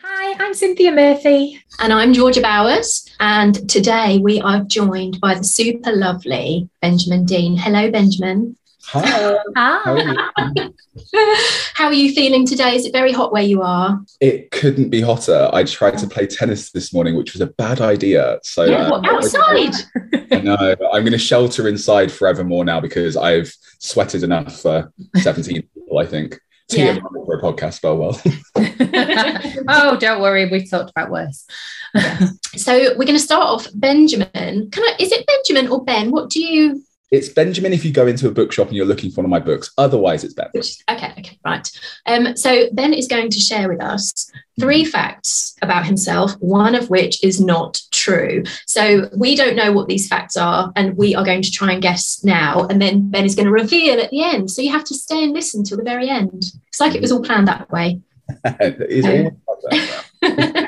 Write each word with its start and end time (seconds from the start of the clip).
Hi, 0.00 0.36
I'm 0.38 0.52
Cynthia 0.52 0.92
Murphy. 0.92 1.62
And 1.80 1.92
I'm 1.92 2.12
Georgia 2.12 2.42
Bowers. 2.42 3.08
And 3.18 3.68
today 3.68 4.18
we 4.18 4.40
are 4.40 4.62
joined 4.64 5.20
by 5.20 5.34
the 5.34 5.44
super 5.44 5.90
lovely 5.90 6.68
Benjamin 6.82 7.24
Dean. 7.24 7.56
Hello, 7.56 7.90
Benjamin. 7.90 8.57
Hi. 8.86 9.36
Hi. 9.56 9.80
How 9.84 9.92
are 9.94 10.52
you? 10.54 10.74
How 11.74 11.86
are 11.86 11.92
you 11.92 12.12
feeling 12.12 12.46
today? 12.46 12.74
Is 12.74 12.86
it 12.86 12.92
very 12.92 13.12
hot 13.12 13.32
where 13.32 13.42
you 13.42 13.62
are? 13.62 14.00
It 14.20 14.50
couldn't 14.50 14.88
be 14.88 15.00
hotter. 15.00 15.50
I 15.52 15.64
tried 15.64 15.98
to 15.98 16.06
play 16.06 16.26
tennis 16.26 16.70
this 16.70 16.92
morning, 16.92 17.16
which 17.16 17.34
was 17.34 17.40
a 17.40 17.46
bad 17.46 17.80
idea. 17.80 18.38
So 18.42 18.64
Yeah, 18.64 18.86
uh, 18.86 18.90
what, 18.90 19.08
outside. 19.08 19.74
I 20.32 20.40
know 20.40 20.56
I'm 20.92 21.02
going 21.02 21.12
to 21.12 21.18
shelter 21.18 21.68
inside 21.68 22.10
forevermore 22.10 22.64
now 22.64 22.80
because 22.80 23.16
I've 23.16 23.52
sweated 23.78 24.22
enough 24.22 24.60
for 24.60 24.92
17 25.16 25.62
people. 25.62 25.98
I 25.98 26.06
think. 26.06 26.40
Yeah. 26.70 26.96
TMI 26.96 27.00
for 27.24 27.38
a 27.38 27.42
podcast, 27.42 27.80
but 27.80 27.96
well. 27.96 28.20
oh, 29.68 29.96
don't 29.98 30.20
worry, 30.20 30.50
we've 30.50 30.68
talked 30.68 30.90
about 30.90 31.10
worse. 31.10 31.46
So 32.56 32.74
we're 32.74 33.06
going 33.06 33.16
to 33.16 33.18
start 33.18 33.44
off. 33.44 33.66
Benjamin, 33.74 34.28
can 34.70 34.84
I? 34.84 34.94
Is 34.98 35.10
it 35.10 35.26
Benjamin 35.26 35.72
or 35.72 35.82
Ben? 35.82 36.10
What 36.10 36.28
do 36.28 36.42
you? 36.42 36.82
It's 37.10 37.30
Benjamin 37.30 37.72
if 37.72 37.84
you 37.84 37.92
go 37.92 38.06
into 38.06 38.28
a 38.28 38.30
bookshop 38.30 38.68
and 38.68 38.76
you're 38.76 38.84
looking 38.84 39.10
for 39.10 39.22
one 39.22 39.24
of 39.24 39.30
my 39.30 39.38
books. 39.38 39.70
Otherwise, 39.78 40.24
it's 40.24 40.34
Ben. 40.34 40.50
Okay, 40.90 41.12
okay, 41.18 41.38
right. 41.44 41.70
Um, 42.04 42.36
so 42.36 42.68
Ben 42.72 42.92
is 42.92 43.08
going 43.08 43.30
to 43.30 43.40
share 43.40 43.68
with 43.68 43.82
us 43.82 44.30
three 44.60 44.84
facts 44.84 45.56
about 45.62 45.86
himself, 45.86 46.32
one 46.40 46.74
of 46.74 46.90
which 46.90 47.22
is 47.24 47.40
not 47.40 47.80
true. 47.92 48.42
So 48.66 49.08
we 49.16 49.34
don't 49.34 49.56
know 49.56 49.72
what 49.72 49.88
these 49.88 50.06
facts 50.06 50.36
are, 50.36 50.70
and 50.76 50.96
we 50.98 51.14
are 51.14 51.24
going 51.24 51.42
to 51.42 51.50
try 51.50 51.72
and 51.72 51.80
guess 51.80 52.22
now. 52.24 52.66
And 52.66 52.80
then 52.80 53.10
Ben 53.10 53.24
is 53.24 53.34
going 53.34 53.46
to 53.46 53.52
reveal 53.52 53.98
at 54.00 54.10
the 54.10 54.22
end. 54.22 54.50
So 54.50 54.60
you 54.60 54.72
have 54.72 54.84
to 54.84 54.94
stay 54.94 55.24
and 55.24 55.32
listen 55.32 55.64
till 55.64 55.78
the 55.78 55.84
very 55.84 56.10
end. 56.10 56.52
It's 56.68 56.80
like 56.80 56.94
it 56.94 57.00
was 57.00 57.10
all 57.10 57.22
planned 57.22 57.48
that 57.48 57.70
way. 57.70 58.00
It 58.44 58.90
is 58.90 59.06
always 59.06 59.32
like 59.70 59.90
that. 60.20 60.67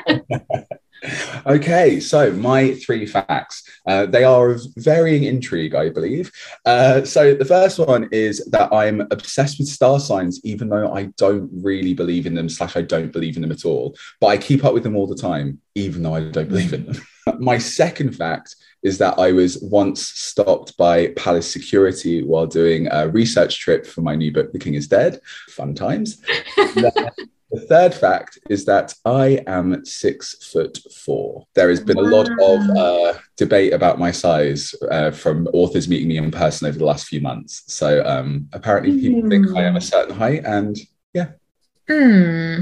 Okay, 1.45 1.99
so 1.99 2.31
my 2.33 2.73
three 2.75 3.05
facts. 3.05 3.63
Uh, 3.87 4.05
they 4.05 4.23
are 4.23 4.51
of 4.51 4.61
varying 4.77 5.23
intrigue, 5.23 5.75
I 5.75 5.89
believe. 5.89 6.31
Uh, 6.65 7.03
so 7.03 7.33
the 7.33 7.45
first 7.45 7.79
one 7.79 8.09
is 8.11 8.45
that 8.47 8.71
I'm 8.73 9.01
obsessed 9.11 9.59
with 9.59 9.67
star 9.67 9.99
signs, 9.99 10.39
even 10.43 10.69
though 10.69 10.93
I 10.93 11.05
don't 11.17 11.49
really 11.51 11.93
believe 11.93 12.25
in 12.25 12.35
them, 12.35 12.49
slash, 12.49 12.75
I 12.75 12.81
don't 12.81 13.11
believe 13.11 13.35
in 13.35 13.41
them 13.41 13.51
at 13.51 13.65
all. 13.65 13.95
But 14.19 14.27
I 14.27 14.37
keep 14.37 14.63
up 14.63 14.73
with 14.73 14.83
them 14.83 14.95
all 14.95 15.07
the 15.07 15.15
time, 15.15 15.59
even 15.75 16.03
though 16.03 16.15
I 16.15 16.29
don't 16.29 16.49
believe 16.49 16.73
in 16.73 16.85
them. 16.85 17.01
my 17.39 17.57
second 17.57 18.15
fact 18.15 18.55
is 18.83 18.97
that 18.97 19.19
I 19.19 19.31
was 19.31 19.59
once 19.61 20.05
stopped 20.05 20.75
by 20.77 21.07
palace 21.09 21.51
security 21.51 22.23
while 22.23 22.47
doing 22.47 22.87
a 22.91 23.07
research 23.07 23.59
trip 23.59 23.85
for 23.85 24.01
my 24.01 24.15
new 24.15 24.31
book, 24.31 24.51
The 24.51 24.59
King 24.59 24.73
is 24.73 24.87
Dead. 24.87 25.19
Fun 25.49 25.75
times. 25.75 26.21
The 27.51 27.61
third 27.61 27.93
fact 27.93 28.39
is 28.49 28.65
that 28.65 28.93
I 29.03 29.43
am 29.45 29.83
six 29.85 30.51
foot 30.51 30.79
four. 30.93 31.45
There 31.53 31.69
has 31.69 31.81
been 31.81 31.97
a 31.97 32.01
lot 32.01 32.29
of 32.29 32.77
uh, 32.77 33.19
debate 33.35 33.73
about 33.73 33.99
my 33.99 34.11
size 34.11 34.73
uh, 34.89 35.11
from 35.11 35.47
authors 35.53 35.89
meeting 35.89 36.07
me 36.07 36.17
in 36.17 36.31
person 36.31 36.67
over 36.67 36.77
the 36.77 36.85
last 36.85 37.07
few 37.07 37.19
months. 37.19 37.63
So 37.67 38.05
um, 38.05 38.47
apparently, 38.53 38.99
people 38.99 39.29
think 39.29 39.47
I 39.55 39.63
am 39.63 39.75
a 39.75 39.81
certain 39.81 40.15
height, 40.15 40.43
and 40.45 40.77
Hmm. 41.87 42.61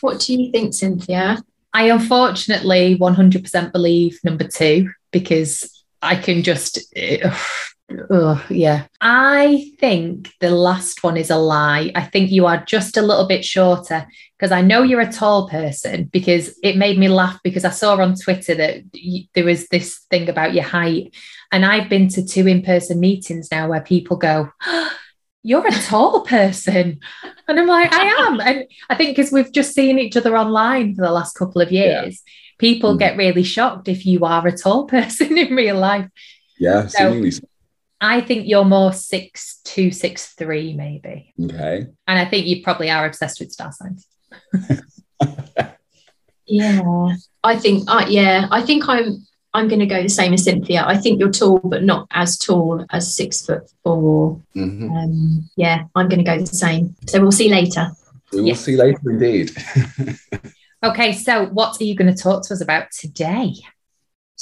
what 0.00 0.20
do 0.20 0.34
you 0.34 0.52
think, 0.52 0.74
Cynthia? 0.74 1.42
I 1.72 1.90
unfortunately 1.90 2.96
100% 2.98 3.72
believe 3.72 4.20
number 4.22 4.44
two 4.44 4.90
because 5.10 5.84
I 6.02 6.14
can 6.16 6.42
just, 6.42 6.78
oh, 8.10 8.44
yeah. 8.50 8.86
I 9.00 9.72
think 9.78 10.30
the 10.40 10.50
last 10.50 11.02
one 11.02 11.16
is 11.16 11.30
a 11.30 11.36
lie. 11.36 11.90
I 11.94 12.02
think 12.02 12.30
you 12.30 12.46
are 12.46 12.64
just 12.64 12.96
a 12.96 13.02
little 13.02 13.26
bit 13.26 13.44
shorter 13.44 14.06
because 14.38 14.52
I 14.52 14.62
know 14.62 14.82
you're 14.82 15.00
a 15.00 15.12
tall 15.12 15.48
person 15.48 16.04
because 16.04 16.58
it 16.62 16.76
made 16.76 16.98
me 16.98 17.08
laugh 17.08 17.38
because 17.44 17.64
I 17.64 17.70
saw 17.70 17.96
on 17.96 18.14
Twitter 18.16 18.54
that 18.54 18.82
there 19.34 19.44
was 19.44 19.68
this 19.68 19.98
thing 20.10 20.28
about 20.28 20.54
your 20.54 20.64
height. 20.64 21.14
And 21.52 21.64
I've 21.66 21.88
been 21.88 22.08
to 22.10 22.24
two 22.24 22.46
in 22.46 22.62
person 22.62 23.00
meetings 23.00 23.48
now 23.50 23.68
where 23.68 23.80
people 23.82 24.16
go, 24.16 24.50
You're 25.42 25.66
a 25.66 25.72
tall 25.72 26.20
person. 26.20 27.00
And 27.48 27.58
I'm 27.58 27.66
like, 27.66 27.90
I 27.94 28.04
am. 28.26 28.40
And 28.40 28.64
I 28.90 28.94
think 28.94 29.16
because 29.16 29.32
we've 29.32 29.50
just 29.50 29.72
seen 29.74 29.98
each 29.98 30.14
other 30.14 30.36
online 30.36 30.94
for 30.94 31.00
the 31.00 31.10
last 31.10 31.32
couple 31.34 31.62
of 31.62 31.72
years, 31.72 32.22
people 32.58 32.94
Mm. 32.94 32.98
get 32.98 33.16
really 33.16 33.42
shocked 33.42 33.88
if 33.88 34.04
you 34.04 34.26
are 34.26 34.46
a 34.46 34.54
tall 34.56 34.84
person 34.94 35.38
in 35.38 35.54
real 35.56 35.78
life. 35.78 36.06
yeah, 36.58 36.86
So- 36.88 36.98
seemingly 37.08 37.30
so. 37.30 37.40
I 38.00 38.20
think 38.20 38.46
you're 38.48 38.64
more 38.64 38.92
six 38.92 39.60
two, 39.64 39.90
six 39.90 40.28
three, 40.34 40.72
maybe. 40.74 41.34
okay. 41.42 41.86
And 42.06 42.18
I 42.18 42.24
think 42.24 42.46
you 42.46 42.62
probably 42.62 42.90
are 42.90 43.04
obsessed 43.06 43.40
with 43.40 43.52
star 43.52 43.72
signs. 43.72 44.06
Yeah, 46.46 47.14
I 47.44 47.56
think. 47.56 47.88
Uh, 47.88 48.06
yeah, 48.08 48.48
I 48.50 48.60
think 48.62 48.88
I'm. 48.88 49.24
I'm 49.52 49.66
going 49.68 49.80
to 49.80 49.86
go 49.86 50.02
the 50.02 50.08
same 50.08 50.32
as 50.32 50.44
Cynthia. 50.44 50.84
I 50.86 50.96
think 50.96 51.18
you're 51.20 51.30
tall, 51.30 51.58
but 51.62 51.82
not 51.84 52.06
as 52.12 52.36
tall 52.38 52.84
as 52.90 53.14
six 53.14 53.44
foot 53.46 53.70
four. 53.84 54.40
Mhm. 54.56 54.90
Um, 54.90 55.50
yeah, 55.56 55.84
I'm 55.94 56.08
going 56.08 56.18
to 56.18 56.24
go 56.24 56.38
the 56.38 56.46
same. 56.46 56.96
So 57.08 57.20
we'll 57.20 57.30
see 57.32 57.48
later. 57.48 57.90
We 58.32 58.40
will 58.40 58.48
Yeah. 58.48 58.54
see 58.54 58.76
later, 58.76 59.00
indeed. 59.10 59.52
Okay, 60.82 61.12
so 61.12 61.44
what 61.48 61.78
are 61.80 61.84
you 61.84 61.94
going 61.94 62.12
to 62.14 62.20
talk 62.22 62.42
to 62.46 62.54
us 62.54 62.62
about 62.62 62.90
today? 62.90 63.52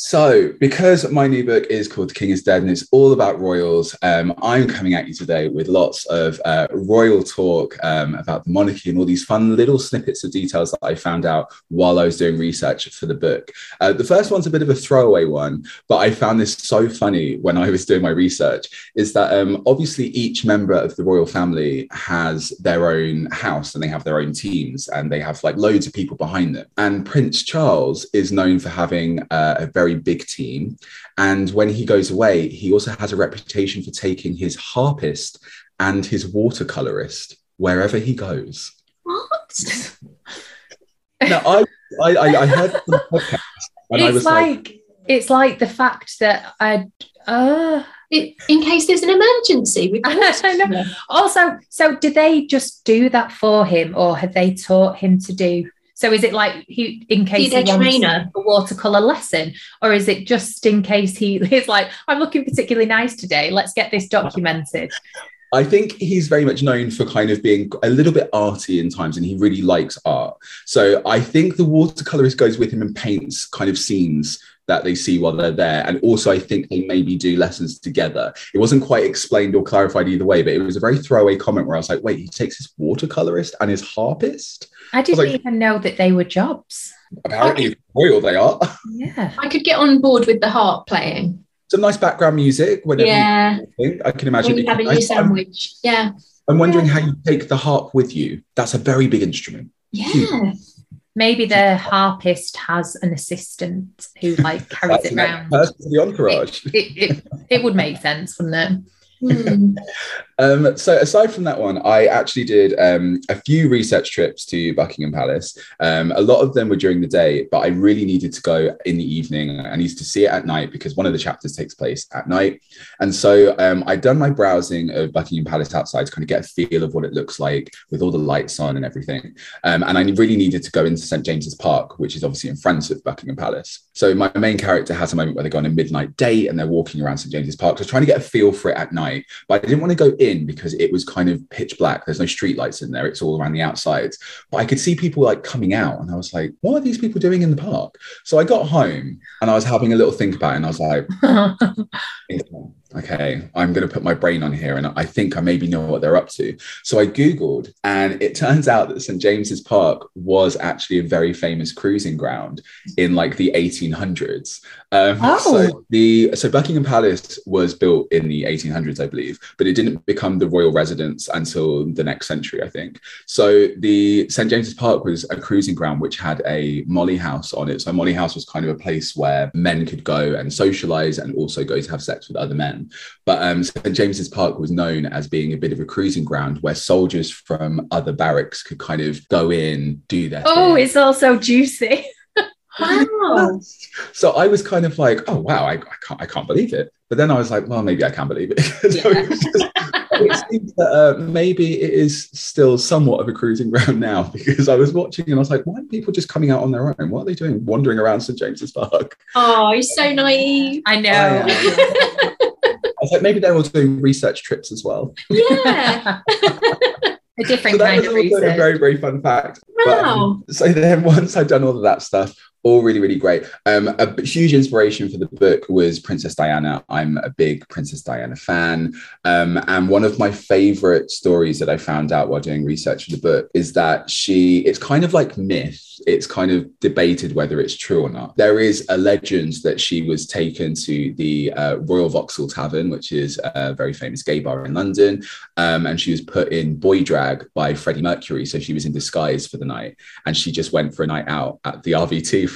So, 0.00 0.52
because 0.60 1.10
my 1.10 1.26
new 1.26 1.44
book 1.44 1.66
is 1.70 1.88
called 1.88 2.10
The 2.10 2.14
King 2.14 2.30
is 2.30 2.44
Dead 2.44 2.62
and 2.62 2.70
it's 2.70 2.86
all 2.92 3.12
about 3.12 3.40
royals, 3.40 3.96
um, 4.02 4.32
I'm 4.40 4.68
coming 4.68 4.94
at 4.94 5.08
you 5.08 5.12
today 5.12 5.48
with 5.48 5.66
lots 5.66 6.06
of 6.06 6.40
uh, 6.44 6.68
royal 6.70 7.24
talk 7.24 7.76
um, 7.82 8.14
about 8.14 8.44
the 8.44 8.52
monarchy 8.52 8.90
and 8.90 8.98
all 9.00 9.04
these 9.04 9.24
fun 9.24 9.56
little 9.56 9.76
snippets 9.76 10.22
of 10.22 10.30
details 10.30 10.70
that 10.70 10.84
I 10.84 10.94
found 10.94 11.26
out 11.26 11.52
while 11.66 11.98
I 11.98 12.04
was 12.04 12.16
doing 12.16 12.38
research 12.38 12.88
for 12.90 13.06
the 13.06 13.14
book. 13.14 13.50
Uh, 13.80 13.92
the 13.92 14.04
first 14.04 14.30
one's 14.30 14.46
a 14.46 14.50
bit 14.50 14.62
of 14.62 14.70
a 14.70 14.74
throwaway 14.74 15.24
one, 15.24 15.64
but 15.88 15.96
I 15.96 16.12
found 16.12 16.38
this 16.38 16.54
so 16.54 16.88
funny 16.88 17.38
when 17.38 17.58
I 17.58 17.68
was 17.68 17.84
doing 17.84 18.02
my 18.02 18.10
research 18.10 18.92
is 18.94 19.12
that 19.14 19.36
um, 19.36 19.64
obviously 19.66 20.06
each 20.10 20.44
member 20.44 20.74
of 20.74 20.94
the 20.94 21.02
royal 21.02 21.26
family 21.26 21.88
has 21.90 22.50
their 22.60 22.88
own 22.88 23.26
house 23.32 23.74
and 23.74 23.82
they 23.82 23.88
have 23.88 24.04
their 24.04 24.20
own 24.20 24.32
teams 24.32 24.86
and 24.86 25.10
they 25.10 25.18
have 25.18 25.42
like 25.42 25.56
loads 25.56 25.88
of 25.88 25.92
people 25.92 26.16
behind 26.16 26.54
them. 26.54 26.66
And 26.76 27.04
Prince 27.04 27.42
Charles 27.42 28.06
is 28.12 28.30
known 28.30 28.60
for 28.60 28.68
having 28.68 29.26
uh, 29.32 29.56
a 29.58 29.66
very 29.66 29.87
big 29.94 30.26
team. 30.26 30.76
And 31.16 31.50
when 31.50 31.68
he 31.68 31.84
goes 31.84 32.10
away, 32.10 32.48
he 32.48 32.72
also 32.72 32.92
has 32.92 33.12
a 33.12 33.16
reputation 33.16 33.82
for 33.82 33.90
taking 33.90 34.36
his 34.36 34.56
harpist 34.56 35.44
and 35.80 36.04
his 36.04 36.32
watercolorist 36.32 37.36
wherever 37.56 37.98
he 37.98 38.14
goes. 38.14 38.72
What? 39.02 39.96
Now, 41.20 41.42
I, 41.44 41.64
I, 42.02 42.14
I 42.14 42.42
I 42.42 42.46
heard 42.46 42.72
the 42.86 43.02
podcast 43.10 43.40
and 43.90 44.02
I 44.02 44.06
it's 44.06 44.14
was 44.14 44.24
like, 44.24 44.56
like, 44.56 44.80
it's 45.06 45.30
like 45.30 45.58
the 45.58 45.66
fact 45.66 46.18
that 46.20 46.54
I 46.60 46.86
uh 47.26 47.82
It, 48.10 48.36
in 48.48 48.62
case 48.62 48.86
there's 48.86 49.02
an 49.02 49.10
emergency, 49.10 49.90
we've 49.90 50.02
got 50.02 50.16
I 50.44 50.52
know. 50.54 50.84
also 51.08 51.58
so 51.68 51.96
did 51.96 52.14
they 52.14 52.46
just 52.46 52.84
do 52.84 53.08
that 53.10 53.32
for 53.32 53.66
him 53.66 53.94
or 53.96 54.16
have 54.16 54.32
they 54.32 54.54
taught 54.54 54.96
him 54.96 55.18
to 55.20 55.32
do 55.32 55.70
so 55.98 56.12
is 56.12 56.22
it 56.22 56.32
like 56.32 56.64
he 56.68 57.04
in 57.08 57.26
case 57.26 57.40
He's 57.40 57.50
their 57.50 57.64
he 57.64 57.70
wants 57.72 57.84
trainer. 57.84 58.30
a 58.34 58.40
watercolor 58.40 59.00
lesson 59.00 59.52
or 59.82 59.92
is 59.92 60.06
it 60.06 60.28
just 60.28 60.64
in 60.64 60.82
case 60.82 61.16
he 61.16 61.36
is 61.54 61.68
like 61.68 61.90
i'm 62.06 62.18
looking 62.18 62.44
particularly 62.44 62.86
nice 62.86 63.16
today 63.16 63.50
let's 63.50 63.72
get 63.74 63.90
this 63.90 64.08
documented 64.08 64.90
I 65.50 65.64
think 65.64 65.92
he's 65.92 66.28
very 66.28 66.44
much 66.44 66.62
known 66.62 66.90
for 66.90 67.06
kind 67.06 67.30
of 67.30 67.42
being 67.42 67.70
a 67.82 67.88
little 67.88 68.12
bit 68.12 68.28
arty 68.34 68.80
in 68.80 68.90
times, 68.90 69.16
and 69.16 69.24
he 69.24 69.34
really 69.38 69.62
likes 69.62 69.98
art. 70.04 70.36
So 70.66 71.00
I 71.06 71.20
think 71.20 71.56
the 71.56 71.64
watercolorist 71.64 72.36
goes 72.36 72.58
with 72.58 72.70
him 72.70 72.82
and 72.82 72.94
paints 72.94 73.46
kind 73.46 73.70
of 73.70 73.78
scenes 73.78 74.38
that 74.68 74.84
they 74.84 74.94
see 74.94 75.18
while 75.18 75.32
they're 75.32 75.50
there. 75.50 75.82
And 75.86 75.98
also, 76.02 76.30
I 76.30 76.38
think 76.38 76.68
they 76.68 76.82
maybe 76.82 77.16
do 77.16 77.36
lessons 77.36 77.78
together. 77.80 78.32
It 78.54 78.58
wasn't 78.58 78.84
quite 78.84 79.04
explained 79.04 79.56
or 79.56 79.62
clarified 79.64 80.08
either 80.08 80.24
way, 80.26 80.42
but 80.42 80.52
it 80.52 80.58
was 80.62 80.76
a 80.76 80.80
very 80.80 80.98
throwaway 80.98 81.36
comment 81.36 81.66
where 81.66 81.74
I 81.76 81.80
was 81.80 81.88
like, 81.88 82.02
wait, 82.02 82.18
he 82.18 82.28
takes 82.28 82.58
his 82.58 82.72
watercolorist 82.78 83.54
and 83.60 83.70
his 83.70 83.82
harpist? 83.82 84.68
i 84.94 85.02
didn't 85.02 85.18
like- 85.18 85.40
even 85.40 85.58
know 85.58 85.78
that 85.78 85.96
they 85.98 86.12
were 86.12 86.24
jobs 86.24 86.92
Apparently, 87.24 87.76
royal 87.94 88.20
they 88.20 88.36
are. 88.36 88.58
yeah 88.92 89.32
I 89.38 89.48
could 89.48 89.64
get 89.64 89.78
on 89.78 90.00
board 90.00 90.26
with 90.26 90.40
the 90.40 90.48
harp 90.50 90.86
playing. 90.86 91.44
Some 91.70 91.80
nice 91.82 91.96
background 91.96 92.36
music. 92.36 92.80
Whenever 92.84 93.06
Yeah, 93.08 93.58
you. 93.78 94.00
I 94.04 94.12
can 94.12 94.28
imagine. 94.28 94.54
when 94.54 94.64
you 94.64 94.70
have 94.70 94.78
a 94.80 94.84
nice. 94.84 95.10
I'm, 95.10 95.16
sandwich. 95.24 95.74
Yeah, 95.82 96.10
I'm 96.48 96.58
wondering 96.58 96.86
how 96.86 96.98
you 97.00 97.14
take 97.26 97.48
the 97.48 97.56
harp 97.56 97.94
with 97.94 98.14
you. 98.14 98.42
That's 98.56 98.74
a 98.74 98.78
very 98.78 99.06
big 99.08 99.22
instrument. 99.22 99.70
yeah. 99.90 100.52
Maybe 101.14 101.46
the 101.46 101.76
harpist 101.76 102.56
has 102.56 102.96
an 102.96 103.12
assistant 103.12 104.08
who 104.20 104.36
like 104.36 104.68
carries 104.70 105.04
it 105.04 105.14
around 105.14 105.50
person 105.50 105.74
for 105.82 105.88
the 105.88 106.00
entourage. 106.00 106.66
it, 106.66 107.10
it, 107.10 107.26
it 107.50 107.62
would 107.62 107.74
make 107.74 107.96
sense 107.98 108.38
wouldn't 108.38 108.52
it 108.52 108.84
Hmm. 109.20 109.76
Um, 110.38 110.76
so 110.76 110.96
aside 110.96 111.32
from 111.32 111.44
that 111.44 111.58
one, 111.58 111.78
I 111.78 112.06
actually 112.06 112.44
did 112.44 112.78
um, 112.78 113.20
a 113.28 113.40
few 113.42 113.68
research 113.68 114.12
trips 114.12 114.46
to 114.46 114.74
Buckingham 114.74 115.12
Palace. 115.12 115.58
Um, 115.80 116.12
a 116.14 116.20
lot 116.20 116.40
of 116.40 116.54
them 116.54 116.68
were 116.68 116.76
during 116.76 117.00
the 117.00 117.08
day, 117.08 117.48
but 117.50 117.58
I 117.60 117.68
really 117.68 118.04
needed 118.04 118.32
to 118.34 118.42
go 118.42 118.76
in 118.86 118.96
the 118.96 119.14
evening. 119.14 119.60
I 119.60 119.76
needed 119.76 119.98
to 119.98 120.04
see 120.04 120.26
it 120.26 120.30
at 120.30 120.46
night 120.46 120.70
because 120.70 120.94
one 120.94 121.06
of 121.06 121.12
the 121.12 121.18
chapters 121.18 121.56
takes 121.56 121.74
place 121.74 122.06
at 122.12 122.28
night. 122.28 122.62
And 123.00 123.12
so 123.12 123.56
um, 123.58 123.82
I'd 123.86 124.00
done 124.00 124.18
my 124.18 124.30
browsing 124.30 124.90
of 124.90 125.12
Buckingham 125.12 125.44
Palace 125.44 125.74
outside 125.74 126.06
to 126.06 126.12
kind 126.12 126.22
of 126.22 126.28
get 126.28 126.44
a 126.44 126.48
feel 126.48 126.84
of 126.84 126.94
what 126.94 127.04
it 127.04 127.12
looks 127.12 127.40
like 127.40 127.72
with 127.90 128.02
all 128.02 128.10
the 128.10 128.18
lights 128.18 128.60
on 128.60 128.76
and 128.76 128.84
everything. 128.84 129.34
Um, 129.64 129.82
and 129.82 129.98
I 129.98 130.02
really 130.02 130.36
needed 130.36 130.62
to 130.62 130.70
go 130.70 130.84
into 130.84 131.02
St 131.02 131.24
James's 131.24 131.56
Park, 131.56 131.98
which 131.98 132.14
is 132.14 132.22
obviously 132.22 132.50
in 132.50 132.56
front 132.56 132.90
of 132.90 133.02
Buckingham 133.02 133.36
Palace. 133.36 133.88
So 133.92 134.14
my 134.14 134.30
main 134.36 134.58
character 134.58 134.94
has 134.94 135.12
a 135.12 135.16
moment 135.16 135.34
where 135.34 135.42
they 135.42 135.50
go 135.50 135.58
on 135.58 135.66
a 135.66 135.70
midnight 135.70 136.16
date 136.16 136.46
and 136.46 136.56
they're 136.56 136.66
walking 136.66 137.02
around 137.02 137.18
St 137.18 137.32
James's 137.32 137.56
Park. 137.56 137.78
So 137.78 137.84
trying 137.84 138.02
to 138.02 138.06
get 138.06 138.18
a 138.18 138.20
feel 138.20 138.52
for 138.52 138.70
it 138.70 138.76
at 138.76 138.92
night, 138.92 139.24
but 139.48 139.64
I 139.64 139.66
didn't 139.66 139.80
want 139.80 139.90
to 139.90 139.96
go 139.96 140.14
because 140.34 140.74
it 140.74 140.92
was 140.92 141.04
kind 141.04 141.28
of 141.28 141.48
pitch 141.50 141.78
black. 141.78 142.04
There's 142.04 142.20
no 142.20 142.26
streetlights 142.26 142.82
in 142.82 142.90
there. 142.90 143.06
It's 143.06 143.22
all 143.22 143.40
around 143.40 143.52
the 143.52 143.62
outsides. 143.62 144.18
But 144.50 144.58
I 144.58 144.66
could 144.66 144.80
see 144.80 144.94
people 144.94 145.22
like 145.22 145.42
coming 145.42 145.74
out 145.74 146.00
and 146.00 146.10
I 146.10 146.16
was 146.16 146.32
like, 146.32 146.54
what 146.60 146.76
are 146.76 146.84
these 146.84 146.98
people 146.98 147.20
doing 147.20 147.42
in 147.42 147.50
the 147.50 147.56
park? 147.56 147.94
So 148.24 148.38
I 148.38 148.44
got 148.44 148.68
home 148.68 149.20
and 149.40 149.50
I 149.50 149.54
was 149.54 149.64
having 149.64 149.92
a 149.92 149.96
little 149.96 150.12
think 150.12 150.34
about 150.36 150.54
it 150.54 150.56
and 150.56 150.64
I 150.64 150.68
was 150.68 150.80
like, 150.80 151.06
okay, 152.94 153.48
I'm 153.54 153.72
going 153.72 153.86
to 153.86 153.92
put 153.92 154.02
my 154.02 154.14
brain 154.14 154.42
on 154.42 154.52
here 154.52 154.76
and 154.76 154.86
I 154.86 155.04
think 155.04 155.36
I 155.36 155.40
maybe 155.40 155.66
know 155.66 155.80
what 155.82 156.00
they're 156.00 156.16
up 156.16 156.28
to. 156.30 156.56
So 156.84 156.98
I 156.98 157.06
Googled, 157.06 157.72
and 157.84 158.20
it 158.22 158.34
turns 158.34 158.68
out 158.68 158.88
that 158.88 159.00
St. 159.00 159.20
James's 159.20 159.60
Park 159.60 160.08
was 160.14 160.56
actually 160.56 160.98
a 160.98 161.02
very 161.02 161.32
famous 161.32 161.72
cruising 161.72 162.16
ground 162.16 162.62
in 162.96 163.14
like 163.14 163.36
the 163.36 163.52
1800s. 163.54 164.64
Um, 164.90 165.18
oh. 165.20 165.38
So 165.38 165.84
the 165.90 166.34
so 166.34 166.50
Buckingham 166.50 166.84
Palace 166.84 167.38
was 167.44 167.74
built 167.74 168.10
in 168.10 168.28
the 168.28 168.44
1800s, 168.44 169.00
I 169.02 169.06
believe, 169.06 169.38
but 169.58 169.66
it 169.66 169.74
didn't 169.74 170.04
become 170.06 170.38
the 170.38 170.48
royal 170.48 170.72
residence 170.72 171.28
until 171.28 171.84
the 171.92 172.04
next 172.04 172.26
century, 172.26 172.62
I 172.62 172.70
think. 172.70 173.00
So 173.26 173.68
the 173.78 174.28
St. 174.30 174.48
James's 174.48 174.74
Park 174.74 175.04
was 175.04 175.28
a 175.30 175.38
cruising 175.38 175.74
ground 175.74 176.00
which 176.00 176.18
had 176.18 176.42
a 176.46 176.84
Molly 176.86 177.16
House 177.16 177.52
on 177.52 177.68
it. 177.68 177.82
So 177.82 177.92
Molly 177.92 178.14
House 178.14 178.34
was 178.34 178.46
kind 178.46 178.64
of 178.64 178.74
a 178.74 178.78
place 178.78 179.14
where 179.14 179.50
men 179.54 179.84
could 179.84 180.04
go 180.04 180.34
and 180.34 180.52
socialize 180.52 181.18
and 181.18 181.34
also 181.34 181.64
go 181.64 181.80
to 181.80 181.90
have 181.90 182.02
sex 182.02 182.28
with 182.28 182.36
other 182.36 182.54
men. 182.54 182.77
But 183.24 183.42
um, 183.42 183.62
St 183.62 183.94
James's 183.94 184.28
Park 184.28 184.58
was 184.58 184.70
known 184.70 185.06
as 185.06 185.28
being 185.28 185.52
a 185.52 185.56
bit 185.56 185.72
of 185.72 185.80
a 185.80 185.84
cruising 185.84 186.24
ground 186.24 186.58
where 186.60 186.74
soldiers 186.74 187.30
from 187.30 187.86
other 187.90 188.12
barracks 188.12 188.62
could 188.62 188.78
kind 188.78 189.00
of 189.00 189.26
go 189.28 189.50
in, 189.50 190.02
do 190.08 190.28
their. 190.28 190.42
Oh, 190.46 190.74
thing. 190.74 190.84
it's 190.84 190.96
also 190.96 191.36
juicy. 191.38 192.04
Wow. 192.80 193.60
so 194.12 194.36
I 194.36 194.46
was 194.46 194.62
kind 194.62 194.86
of 194.86 195.00
like, 195.00 195.22
oh 195.26 195.38
wow, 195.38 195.64
I, 195.64 195.72
I, 195.72 195.96
can't 196.06 196.22
I 196.22 196.26
can't 196.26 196.46
believe 196.46 196.72
it. 196.72 196.92
But 197.08 197.18
then 197.18 197.30
I 197.30 197.34
was 197.34 197.50
like, 197.50 197.66
well, 197.66 197.82
maybe 197.82 198.04
I 198.04 198.10
can 198.10 198.28
believe 198.28 198.52
it. 198.52 198.60
so 198.92 199.10
it, 199.10 199.28
just, 199.28 199.68
it 200.12 200.44
seems 200.50 200.74
that 200.74 200.90
uh, 200.92 201.18
maybe 201.18 201.80
it 201.80 201.90
is 201.90 202.28
still 202.32 202.76
somewhat 202.78 203.20
of 203.20 203.28
a 203.28 203.32
cruising 203.32 203.70
ground 203.70 203.98
now 203.98 204.22
because 204.32 204.68
I 204.68 204.76
was 204.76 204.92
watching 204.92 205.26
and 205.26 205.34
I 205.34 205.38
was 205.38 205.50
like, 205.50 205.64
why 205.64 205.80
are 205.80 205.84
people 205.84 206.12
just 206.12 206.28
coming 206.28 206.50
out 206.50 206.62
on 206.62 206.70
their 206.70 206.88
own? 207.00 207.10
What 207.10 207.22
are 207.22 207.24
they 207.24 207.34
doing, 207.34 207.64
wandering 207.64 207.98
around 207.98 208.20
St 208.20 208.38
James's 208.38 208.72
Park? 208.72 209.16
Oh, 209.34 209.72
you're 209.72 209.82
so 209.82 210.12
naive. 210.12 210.82
I 210.86 211.00
know. 211.00 211.44
I 211.46 212.44
was 213.08 213.12
like, 213.12 213.22
maybe 213.22 213.40
they're 213.40 213.54
all 213.54 213.62
doing 213.62 214.00
research 214.00 214.42
trips 214.42 214.72
as 214.72 214.84
well. 214.84 215.14
Yeah. 215.30 216.20
a 217.38 217.44
different 217.44 217.78
so 217.78 217.84
kind 217.84 218.04
of 218.04 218.12
research. 218.12 218.42
A 218.42 218.56
very, 218.56 218.78
very 218.78 218.96
fun 218.96 219.22
fact. 219.22 219.60
Wow. 219.68 219.84
But, 219.84 220.04
um, 220.04 220.44
so 220.50 220.72
then 220.72 221.02
once 221.02 221.36
I'd 221.36 221.48
done 221.48 221.64
all 221.64 221.76
of 221.76 221.82
that 221.82 222.02
stuff, 222.02 222.34
all 222.68 222.82
really, 222.82 223.00
really 223.00 223.16
great. 223.16 223.44
Um, 223.64 223.88
a 223.98 224.22
huge 224.22 224.52
inspiration 224.52 225.08
for 225.08 225.16
the 225.16 225.26
book 225.26 225.64
was 225.68 225.98
Princess 225.98 226.34
Diana. 226.34 226.84
I'm 226.88 227.16
a 227.18 227.30
big 227.30 227.66
Princess 227.68 228.02
Diana 228.02 228.36
fan. 228.36 228.92
Um, 229.24 229.58
and 229.68 229.88
one 229.88 230.04
of 230.04 230.18
my 230.18 230.30
favorite 230.30 231.10
stories 231.10 231.58
that 231.60 231.70
I 231.70 231.78
found 231.78 232.12
out 232.12 232.28
while 232.28 232.40
doing 232.40 232.64
research 232.64 233.04
for 233.04 233.12
the 233.12 233.22
book 233.22 233.50
is 233.54 233.72
that 233.72 234.10
she, 234.10 234.58
it's 234.60 234.78
kind 234.78 235.02
of 235.02 235.14
like 235.14 235.38
myth 235.38 235.88
it's 236.06 236.26
kind 236.26 236.50
of 236.50 236.68
debated 236.80 237.34
whether 237.34 237.60
it's 237.60 237.76
true 237.76 238.02
or 238.02 238.10
not. 238.10 238.36
There 238.36 238.60
is 238.60 238.86
a 238.88 238.96
legend 238.96 239.54
that 239.64 239.80
she 239.80 240.02
was 240.02 240.26
taken 240.26 240.74
to 240.74 241.12
the 241.14 241.52
uh, 241.52 241.76
Royal 241.78 242.08
Vauxhall 242.08 242.48
Tavern, 242.48 242.90
which 242.90 243.12
is 243.12 243.40
a 243.44 243.74
very 243.74 243.92
famous 243.92 244.22
gay 244.22 244.40
bar 244.40 244.64
in 244.64 244.74
London, 244.74 245.22
um, 245.56 245.86
and 245.86 246.00
she 246.00 246.10
was 246.10 246.20
put 246.20 246.52
in 246.52 246.76
boy 246.76 247.02
drag 247.02 247.46
by 247.54 247.74
Freddie 247.74 248.02
Mercury. 248.02 248.46
So 248.46 248.58
she 248.58 248.74
was 248.74 248.84
in 248.84 248.92
disguise 248.92 249.46
for 249.46 249.56
the 249.56 249.64
night, 249.64 249.96
and 250.26 250.36
she 250.36 250.52
just 250.52 250.72
went 250.72 250.94
for 250.94 251.02
a 251.02 251.06
night 251.06 251.28
out 251.28 251.60
at 251.64 251.82
the 251.82 251.92
RVT 251.92 252.48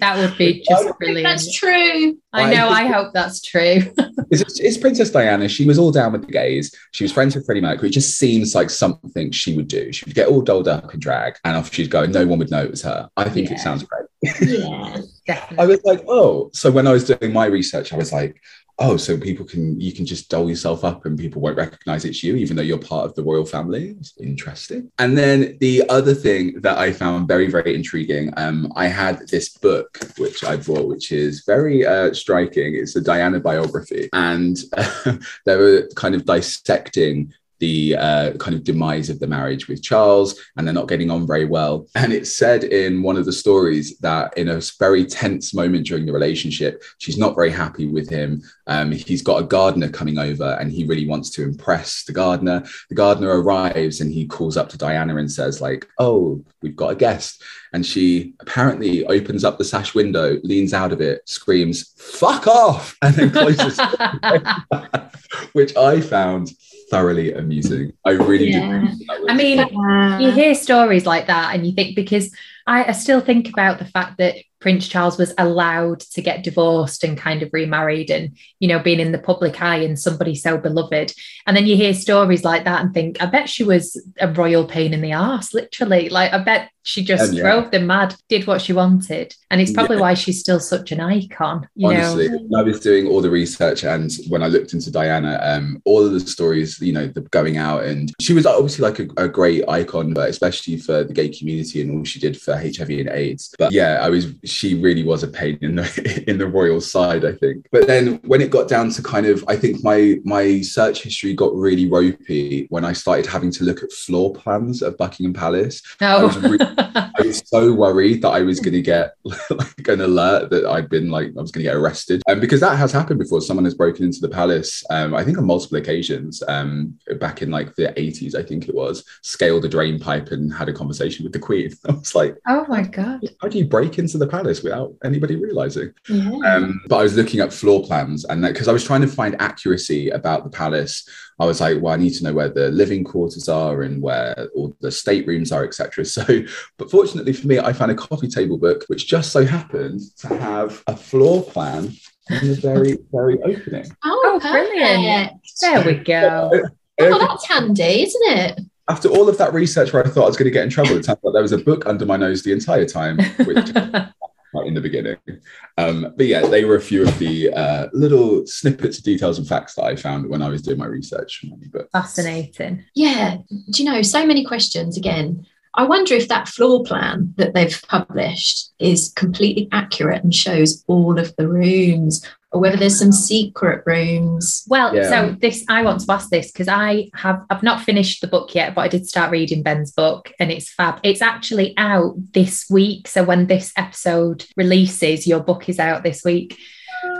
That 0.00 0.16
would 0.16 0.36
be 0.36 0.64
just 0.68 0.98
brilliant. 0.98 1.24
That's 1.24 1.54
true. 1.54 2.18
I 2.32 2.52
know. 2.52 2.68
I, 2.68 2.82
I 2.82 2.86
hope 2.86 3.12
that's 3.12 3.40
true. 3.42 3.82
it's, 4.30 4.60
it's 4.60 4.76
Princess 4.76 5.10
Diana. 5.10 5.48
She 5.48 5.66
was 5.66 5.78
all 5.78 5.90
down 5.90 6.12
with 6.12 6.26
the 6.26 6.32
gays. 6.32 6.74
She 6.92 7.04
was 7.04 7.12
friends 7.12 7.34
with 7.34 7.46
Freddie 7.46 7.60
Mercury. 7.60 7.88
It 7.88 7.92
just 7.92 8.18
seems 8.18 8.54
like 8.54 8.70
something 8.70 9.30
she 9.30 9.54
would 9.54 9.68
do. 9.68 9.92
She 9.92 10.04
would 10.04 10.14
get 10.14 10.28
all 10.28 10.42
dolled 10.42 10.68
up 10.68 10.92
in 10.92 11.00
drag, 11.00 11.36
and 11.44 11.56
off 11.56 11.72
she'd 11.72 11.90
go. 11.90 12.06
No 12.06 12.26
one 12.26 12.38
would 12.38 12.50
know 12.50 12.62
it 12.62 12.70
was 12.70 12.82
her. 12.82 13.08
I 13.16 13.28
think 13.28 13.48
yeah. 13.48 13.56
it 13.56 13.60
sounds 13.60 13.84
great. 13.84 14.06
Yeah, 14.40 15.00
definitely. 15.26 15.58
I 15.58 15.66
was 15.66 15.80
like, 15.84 16.04
oh, 16.08 16.50
so 16.52 16.70
when 16.70 16.86
I 16.86 16.92
was 16.92 17.04
doing 17.04 17.32
my 17.32 17.46
research, 17.46 17.92
I 17.92 17.96
was 17.96 18.12
like, 18.12 18.40
oh, 18.78 18.96
so 18.96 19.16
people 19.16 19.44
can 19.44 19.80
you 19.80 19.92
can 19.92 20.04
just 20.04 20.28
doll 20.28 20.48
yourself 20.48 20.84
up 20.84 21.06
and 21.06 21.18
people 21.18 21.40
won't 21.40 21.56
recognize 21.56 22.04
it's 22.04 22.22
you, 22.22 22.36
even 22.36 22.56
though 22.56 22.62
you're 22.62 22.78
part 22.78 23.06
of 23.06 23.14
the 23.14 23.22
royal 23.22 23.44
family. 23.44 23.94
It's 23.98 24.14
interesting. 24.18 24.90
And 24.98 25.16
then 25.16 25.56
the 25.60 25.88
other 25.88 26.14
thing 26.14 26.60
that 26.60 26.78
I 26.78 26.92
found 26.92 27.28
very, 27.28 27.50
very 27.50 27.74
intriguing, 27.74 28.32
um, 28.36 28.72
I 28.76 28.86
had 28.86 29.28
this 29.28 29.50
book 29.50 29.98
which 30.18 30.44
I 30.44 30.56
bought, 30.56 30.88
which 30.88 31.12
is 31.12 31.44
very 31.44 31.86
uh, 31.86 32.12
striking. 32.12 32.74
It's 32.74 32.96
a 32.96 33.00
Diana 33.00 33.40
biography, 33.40 34.08
and 34.12 34.58
uh, 34.76 35.16
they 35.46 35.56
were 35.56 35.88
kind 35.94 36.14
of 36.14 36.24
dissecting 36.24 37.32
the 37.58 37.96
uh, 37.96 38.32
kind 38.34 38.54
of 38.54 38.64
demise 38.64 39.10
of 39.10 39.20
the 39.20 39.26
marriage 39.26 39.68
with 39.68 39.82
Charles, 39.82 40.38
and 40.56 40.66
they're 40.66 40.74
not 40.74 40.88
getting 40.88 41.10
on 41.10 41.26
very 41.26 41.44
well. 41.44 41.86
And 41.94 42.12
it's 42.12 42.34
said 42.34 42.64
in 42.64 43.02
one 43.02 43.16
of 43.16 43.24
the 43.24 43.32
stories 43.32 43.96
that 43.98 44.36
in 44.36 44.48
a 44.48 44.60
very 44.78 45.04
tense 45.04 45.54
moment 45.54 45.86
during 45.86 46.06
the 46.06 46.12
relationship, 46.12 46.82
she's 46.98 47.18
not 47.18 47.34
very 47.34 47.50
happy 47.50 47.86
with 47.86 48.08
him. 48.08 48.42
Um, 48.66 48.92
he's 48.92 49.22
got 49.22 49.42
a 49.42 49.46
gardener 49.46 49.88
coming 49.88 50.18
over, 50.18 50.56
and 50.60 50.72
he 50.72 50.84
really 50.84 51.06
wants 51.06 51.30
to 51.30 51.42
impress 51.42 52.04
the 52.04 52.12
gardener. 52.12 52.64
The 52.88 52.94
gardener 52.94 53.40
arrives, 53.40 54.00
and 54.00 54.12
he 54.12 54.26
calls 54.26 54.56
up 54.56 54.68
to 54.70 54.78
Diana 54.78 55.16
and 55.16 55.30
says, 55.30 55.60
"Like, 55.60 55.86
oh, 55.98 56.44
we've 56.62 56.76
got 56.76 56.92
a 56.92 56.96
guest." 56.96 57.42
And 57.72 57.84
she 57.84 58.34
apparently 58.40 59.04
opens 59.06 59.44
up 59.44 59.58
the 59.58 59.64
sash 59.64 59.94
window, 59.94 60.38
leans 60.44 60.72
out 60.72 60.92
of 60.92 61.00
it, 61.00 61.28
screams, 61.28 61.94
"Fuck 61.98 62.46
off!" 62.46 62.96
and 63.02 63.14
then 63.14 63.30
closes, 63.30 63.78
which 65.52 65.76
I 65.76 66.00
found 66.00 66.50
thoroughly 66.90 67.32
amusing. 67.32 67.92
I 68.04 68.10
really 68.10 68.50
yeah. 68.50 68.86
I 69.28 69.34
mean, 69.34 69.58
you 70.20 70.30
hear 70.30 70.54
stories 70.54 71.06
like 71.06 71.26
that 71.26 71.54
and 71.54 71.66
you 71.66 71.72
think 71.72 71.96
because 71.96 72.30
I, 72.66 72.84
I 72.84 72.92
still 72.92 73.20
think 73.20 73.48
about 73.48 73.78
the 73.78 73.84
fact 73.84 74.18
that 74.18 74.36
Prince 74.64 74.88
Charles 74.88 75.18
was 75.18 75.34
allowed 75.36 76.00
to 76.00 76.22
get 76.22 76.42
divorced 76.42 77.04
and 77.04 77.18
kind 77.18 77.42
of 77.42 77.50
remarried 77.52 78.10
and, 78.10 78.34
you 78.60 78.68
know, 78.68 78.78
being 78.78 78.98
in 78.98 79.12
the 79.12 79.18
public 79.18 79.60
eye 79.60 79.76
and 79.76 79.98
somebody 79.98 80.34
so 80.34 80.56
beloved. 80.56 81.12
And 81.46 81.54
then 81.54 81.66
you 81.66 81.76
hear 81.76 81.92
stories 81.92 82.44
like 82.44 82.64
that 82.64 82.80
and 82.80 82.94
think, 82.94 83.22
I 83.22 83.26
bet 83.26 83.50
she 83.50 83.62
was 83.62 84.02
a 84.18 84.32
royal 84.32 84.64
pain 84.64 84.94
in 84.94 85.02
the 85.02 85.12
ass, 85.12 85.52
literally. 85.52 86.08
Like, 86.08 86.32
I 86.32 86.42
bet 86.42 86.70
she 86.82 87.04
just 87.04 87.34
yeah. 87.34 87.42
drove 87.42 87.70
them 87.70 87.86
mad, 87.86 88.14
did 88.30 88.46
what 88.46 88.62
she 88.62 88.72
wanted. 88.72 89.34
And 89.50 89.60
it's 89.60 89.72
probably 89.72 89.96
yeah. 89.96 90.02
why 90.02 90.14
she's 90.14 90.40
still 90.40 90.60
such 90.60 90.92
an 90.92 91.00
icon. 91.00 91.68
You 91.74 91.88
Honestly, 91.88 92.28
know? 92.30 92.58
I 92.58 92.62
was 92.62 92.80
doing 92.80 93.06
all 93.06 93.20
the 93.20 93.30
research 93.30 93.84
and 93.84 94.10
when 94.28 94.42
I 94.42 94.48
looked 94.48 94.72
into 94.72 94.90
Diana, 94.90 95.38
um, 95.42 95.82
all 95.84 96.04
of 96.06 96.12
the 96.12 96.20
stories, 96.20 96.80
you 96.80 96.92
know, 96.92 97.06
the 97.06 97.22
going 97.22 97.58
out 97.58 97.84
and 97.84 98.12
she 98.20 98.32
was 98.32 98.46
obviously 98.46 98.82
like 98.82 98.98
a, 98.98 99.24
a 99.24 99.28
great 99.28 99.68
icon, 99.68 100.14
but 100.14 100.30
especially 100.30 100.78
for 100.78 101.04
the 101.04 101.12
gay 101.12 101.28
community 101.28 101.82
and 101.82 101.90
all 101.90 102.04
she 102.04 102.18
did 102.18 102.40
for 102.40 102.53
HIV 102.56 102.90
and 102.90 103.08
AIDS. 103.08 103.54
But 103.58 103.72
yeah, 103.72 103.98
I 104.02 104.10
was 104.10 104.32
she 104.44 104.74
really 104.74 105.02
was 105.02 105.22
a 105.22 105.28
pain 105.28 105.58
in 105.60 105.76
the 105.76 106.24
in 106.30 106.38
the 106.38 106.46
royal 106.46 106.80
side, 106.80 107.24
I 107.24 107.32
think. 107.32 107.66
But 107.70 107.86
then 107.86 108.16
when 108.24 108.40
it 108.40 108.50
got 108.50 108.68
down 108.68 108.90
to 108.90 109.02
kind 109.02 109.26
of, 109.26 109.44
I 109.48 109.56
think 109.56 109.82
my 109.82 110.16
my 110.24 110.60
search 110.60 111.02
history 111.02 111.34
got 111.34 111.54
really 111.54 111.88
ropey 111.88 112.66
when 112.70 112.84
I 112.84 112.92
started 112.92 113.26
having 113.26 113.50
to 113.52 113.64
look 113.64 113.82
at 113.82 113.92
floor 113.92 114.32
plans 114.32 114.82
of 114.82 114.96
Buckingham 114.96 115.34
Palace. 115.34 115.82
Oh. 116.00 116.06
I 116.06 116.24
was, 116.24 116.38
really, 116.38 116.66
I 116.78 117.12
was 117.18 117.42
so 117.46 117.72
worried 117.72 118.22
that 118.22 118.30
I 118.30 118.42
was 118.42 118.60
going 118.60 118.74
to 118.74 118.82
get 118.82 119.16
like 119.50 119.88
an 119.88 120.00
alert 120.00 120.50
that 120.50 120.66
I'd 120.66 120.88
been 120.88 121.10
like 121.10 121.28
I 121.36 121.40
was 121.40 121.50
going 121.50 121.64
to 121.64 121.70
get 121.70 121.76
arrested, 121.76 122.22
and 122.26 122.36
um, 122.36 122.40
because 122.40 122.60
that 122.60 122.76
has 122.76 122.92
happened 122.92 123.18
before. 123.18 123.40
Someone 123.40 123.64
has 123.64 123.74
broken 123.74 124.04
into 124.04 124.20
the 124.20 124.28
palace. 124.28 124.82
Um, 124.88 125.14
I 125.14 125.24
think 125.24 125.38
on 125.38 125.44
multiple 125.44 125.78
occasions. 125.78 126.42
Um, 126.48 126.98
back 127.18 127.42
in 127.42 127.50
like 127.50 127.74
the 127.74 127.98
eighties, 127.98 128.34
I 128.34 128.42
think 128.42 128.68
it 128.68 128.74
was, 128.74 129.04
scaled 129.22 129.64
a 129.64 129.68
drain 129.68 129.98
pipe 129.98 130.30
and 130.30 130.52
had 130.52 130.68
a 130.68 130.72
conversation 130.72 131.24
with 131.24 131.32
the 131.32 131.38
Queen. 131.38 131.72
I 131.88 131.92
was 131.92 132.14
like, 132.14 132.36
oh 132.46 132.66
my 132.68 132.82
god, 132.82 133.20
how 133.40 133.48
do 133.48 133.58
you 133.58 133.64
break 133.64 133.98
into 133.98 134.18
the 134.18 134.26
palace 134.26 134.62
without 134.62 134.94
anybody 135.04 135.36
realizing? 135.36 135.92
Yeah. 136.08 136.30
Um, 136.44 136.80
but 136.88 136.96
I 136.96 137.02
was 137.02 137.16
looking 137.16 137.40
at 137.40 137.52
floor 137.52 137.82
plans 137.82 138.24
and 138.24 138.42
because 138.42 138.68
I 138.68 138.72
was 138.72 138.84
trying 138.84 139.02
to 139.02 139.08
find 139.08 139.40
accuracy 139.40 140.10
about 140.10 140.44
the 140.44 140.50
palace 140.50 141.08
I 141.40 141.46
was 141.46 141.60
like, 141.60 141.80
well, 141.80 141.92
I 141.92 141.96
need 141.96 142.14
to 142.14 142.24
know 142.24 142.32
where 142.32 142.48
the 142.48 142.70
living 142.70 143.02
quarters 143.02 143.48
are 143.48 143.82
and 143.82 144.00
where 144.00 144.48
all 144.54 144.74
the 144.80 144.90
staterooms 144.90 145.52
are, 145.52 145.64
etc. 145.64 146.04
So, 146.14 146.24
but 146.76 146.90
fortunately 146.90 147.32
for 147.32 147.48
me, 147.48 147.58
I 147.58 147.72
found 147.72 147.90
a 147.90 147.94
coffee 147.94 148.28
table 148.28 148.56
book 148.56 148.84
which 148.86 149.08
just 149.08 149.32
so 149.32 149.44
happened 149.44 150.00
to 150.18 150.28
have 150.38 150.82
a 150.86 150.96
floor 150.96 151.42
plan 151.42 151.92
in 152.30 152.48
the 152.48 152.54
very, 152.54 152.98
very 153.12 153.42
opening. 153.42 153.86
Oh, 154.04 154.22
oh 154.24 154.40
brilliant! 154.40 155.32
There 155.60 155.84
we 155.84 155.94
go. 155.94 156.50
Oh, 157.00 157.18
that's 157.18 157.48
handy, 157.48 158.02
isn't 158.02 158.38
it? 158.38 158.60
After 158.88 159.08
all 159.08 159.28
of 159.28 159.38
that 159.38 159.54
research 159.54 159.92
where 159.92 160.04
I 160.04 160.10
thought 160.10 160.24
I 160.24 160.26
was 160.26 160.36
going 160.36 160.44
to 160.46 160.50
get 160.50 160.64
in 160.64 160.70
trouble, 160.70 160.92
it 160.92 161.04
turned 161.04 161.18
out 161.26 161.32
there 161.32 161.42
was 161.42 161.52
a 161.52 161.58
book 161.58 161.86
under 161.86 162.04
my 162.04 162.16
nose 162.16 162.42
the 162.42 162.52
entire 162.52 162.84
time, 162.84 163.18
which 163.46 163.70
in 164.62 164.74
the 164.74 164.80
beginning. 164.80 165.16
Um, 165.78 166.12
but 166.16 166.26
yeah, 166.26 166.46
they 166.46 166.64
were 166.64 166.76
a 166.76 166.80
few 166.80 167.02
of 167.02 167.18
the 167.18 167.52
uh, 167.52 167.88
little 167.92 168.46
snippets, 168.46 168.98
details, 168.98 169.38
and 169.38 169.46
facts 169.46 169.74
that 169.74 169.84
I 169.84 169.96
found 169.96 170.28
when 170.28 170.42
I 170.42 170.48
was 170.48 170.62
doing 170.62 170.78
my 170.78 170.86
research 170.86 171.40
for 171.40 171.46
my 171.46 171.66
book. 171.72 171.88
Fascinating. 171.92 172.84
Yeah. 172.94 173.38
Do 173.70 173.82
you 173.82 173.90
know, 173.90 174.02
so 174.02 174.26
many 174.26 174.44
questions 174.44 174.96
again. 174.96 175.46
I 175.76 175.84
wonder 175.84 176.14
if 176.14 176.28
that 176.28 176.48
floor 176.48 176.84
plan 176.84 177.34
that 177.36 177.52
they've 177.54 177.82
published 177.88 178.70
is 178.78 179.12
completely 179.16 179.68
accurate 179.72 180.22
and 180.22 180.34
shows 180.34 180.84
all 180.86 181.18
of 181.18 181.34
the 181.36 181.48
rooms, 181.48 182.24
or 182.52 182.60
whether 182.60 182.76
there's 182.76 182.98
some 183.00 183.10
secret 183.10 183.82
rooms. 183.84 184.62
Well, 184.68 184.94
Yeah. 184.94 185.08
so 185.10 185.36
this 185.40 185.64
I 185.68 185.82
want 185.82 186.00
to 186.02 186.12
ask 186.12 186.30
this 186.30 186.52
because 186.52 186.68
I 186.68 187.10
have 187.14 187.44
I've 187.50 187.64
not 187.64 187.82
finished 187.82 188.20
the 188.20 188.28
book 188.28 188.54
yet, 188.54 188.74
but 188.76 188.82
I 188.82 188.88
did 188.88 189.08
start 189.08 189.32
reading 189.32 189.62
Ben's 189.64 189.90
book 189.90 190.32
and 190.38 190.52
it's 190.52 190.70
fab. 190.70 191.00
It's 191.02 191.22
actually 191.22 191.74
out 191.76 192.14
this 192.32 192.66
week. 192.70 193.08
So 193.08 193.24
when 193.24 193.48
this 193.48 193.72
episode 193.76 194.46
releases, 194.56 195.26
your 195.26 195.40
book 195.40 195.68
is 195.68 195.80
out 195.80 196.04
this 196.04 196.22
week. 196.24 196.56